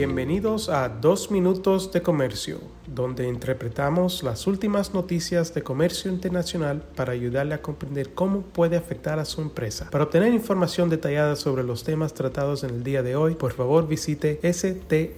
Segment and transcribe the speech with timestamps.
[0.00, 7.12] Bienvenidos a Dos Minutos de Comercio, donde interpretamos las últimas noticias de comercio internacional para
[7.12, 9.90] ayudarle a comprender cómo puede afectar a su empresa.
[9.90, 13.86] Para obtener información detallada sobre los temas tratados en el día de hoy, por favor
[13.86, 15.10] visite strtrade.com.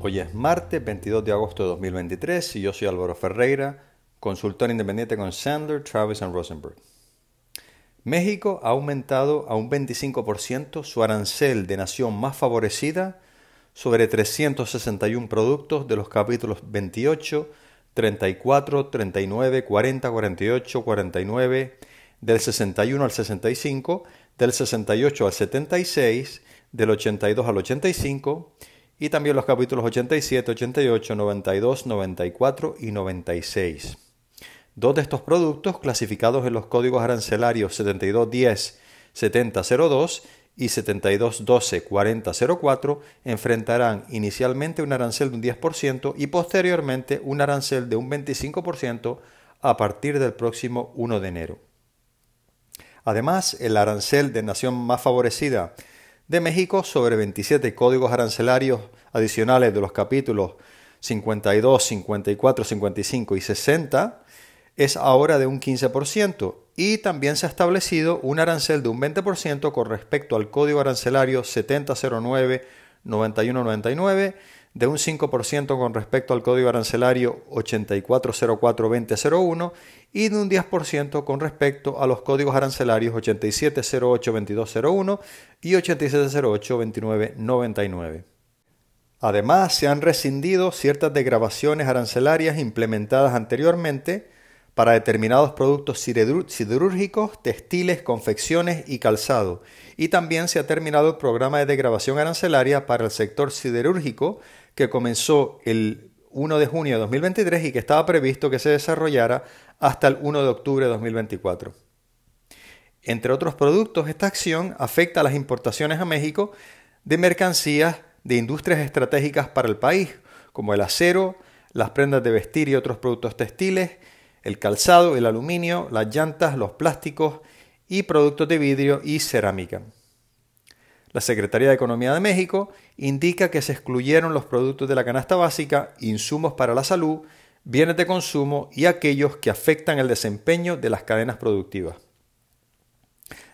[0.00, 3.82] Hoy es martes 22 de agosto de 2023 y yo soy Álvaro Ferreira,
[4.20, 6.76] consultor independiente con Sandler, Travis Rosenberg.
[8.04, 13.20] México ha aumentado a un 25% su arancel de nación más favorecida
[13.74, 17.48] sobre 361 productos de los capítulos 28,
[17.94, 21.78] 34, 39, 40, 48, 49,
[22.20, 24.04] del 61 al 65,
[24.38, 26.42] del 68 al 76,
[26.72, 28.52] del 82 al 85
[28.98, 34.09] y también los capítulos 87, 88, 92, 94 y 96.
[34.74, 38.78] Dos de estos productos, clasificados en los códigos arancelarios 7210
[39.12, 40.22] 7002
[40.56, 47.96] y 7212 4004, enfrentarán inicialmente un arancel de un 10% y posteriormente un arancel de
[47.96, 49.18] un 25%
[49.62, 51.58] a partir del próximo 1 de enero.
[53.04, 55.74] Además, el arancel de nación más favorecida
[56.28, 58.80] de México sobre 27 códigos arancelarios
[59.12, 60.54] adicionales de los capítulos
[61.00, 64.22] 52, 54, 55 y 60
[64.80, 69.72] es ahora de un 15% y también se ha establecido un arancel de un 20%
[69.72, 74.36] con respecto al código arancelario 7009-9199,
[74.72, 79.72] de un 5% con respecto al código arancelario 8404-2001
[80.14, 85.20] y de un 10% con respecto a los códigos arancelarios 8708-2201
[85.60, 88.24] y 8708-2999.
[89.20, 94.39] Además, se han rescindido ciertas degravaciones arancelarias implementadas anteriormente
[94.74, 99.62] para determinados productos siderúrgicos, textiles, confecciones y calzado.
[99.96, 104.40] Y también se ha terminado el programa de degradación arancelaria para el sector siderúrgico
[104.74, 109.44] que comenzó el 1 de junio de 2023 y que estaba previsto que se desarrollara
[109.78, 111.72] hasta el 1 de octubre de 2024.
[113.02, 116.52] Entre otros productos, esta acción afecta a las importaciones a México
[117.04, 120.14] de mercancías de industrias estratégicas para el país,
[120.52, 121.36] como el acero,
[121.72, 123.92] las prendas de vestir y otros productos textiles,
[124.42, 127.40] el calzado, el aluminio, las llantas, los plásticos
[127.88, 129.82] y productos de vidrio y cerámica.
[131.12, 135.34] La Secretaría de Economía de México indica que se excluyeron los productos de la canasta
[135.34, 137.22] básica, insumos para la salud,
[137.64, 141.96] bienes de consumo y aquellos que afectan el desempeño de las cadenas productivas.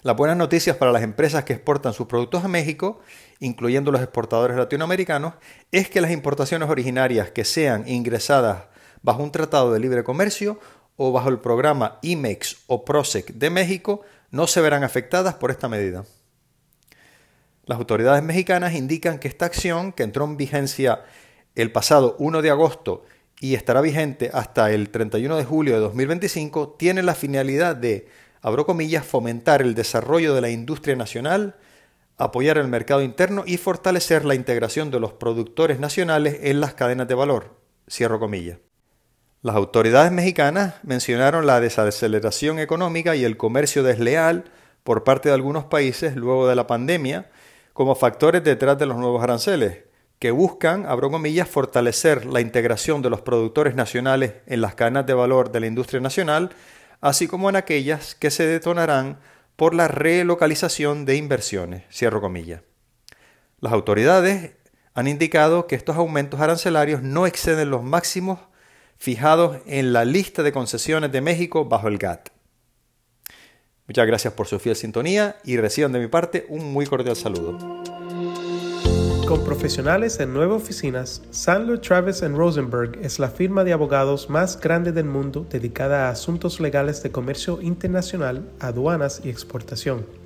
[0.02, 3.00] Las buenas noticias para las empresas que exportan sus productos a México,
[3.40, 5.34] incluyendo los exportadores latinoamericanos,
[5.72, 8.64] es que las importaciones originarias que sean ingresadas
[9.02, 10.60] bajo un tratado de libre comercio
[10.96, 15.68] o bajo el programa IMEX o PROSEC de México no se verán afectadas por esta
[15.68, 16.04] medida.
[17.64, 21.02] Las autoridades mexicanas indican que esta acción, que entró en vigencia
[21.54, 23.04] el pasado 1 de agosto
[23.40, 28.08] y estará vigente hasta el 31 de julio de 2025, tiene la finalidad de,
[28.40, 31.56] abro comillas, fomentar el desarrollo de la industria nacional,
[32.18, 37.08] apoyar el mercado interno y fortalecer la integración de los productores nacionales en las cadenas
[37.08, 37.56] de valor,
[37.88, 38.58] cierro comillas.
[39.46, 44.46] Las autoridades mexicanas mencionaron la desaceleración económica y el comercio desleal
[44.82, 47.30] por parte de algunos países luego de la pandemia
[47.72, 49.84] como factores detrás de los nuevos aranceles,
[50.18, 55.14] que buscan, abro comillas, fortalecer la integración de los productores nacionales en las cadenas de
[55.14, 56.50] valor de la industria nacional,
[57.00, 59.20] así como en aquellas que se detonarán
[59.54, 62.62] por la relocalización de inversiones, cierro comillas.
[63.60, 64.56] Las autoridades
[64.92, 68.40] han indicado que estos aumentos arancelarios no exceden los máximos
[68.98, 72.30] fijados en la lista de concesiones de México bajo el GATT.
[73.86, 77.56] Muchas gracias por su fiel sintonía y reciban de mi parte un muy cordial saludo.
[79.26, 84.92] Con profesionales en nueve oficinas, Sandler Travis Rosenberg es la firma de abogados más grande
[84.92, 90.25] del mundo dedicada a asuntos legales de comercio internacional, aduanas y exportación.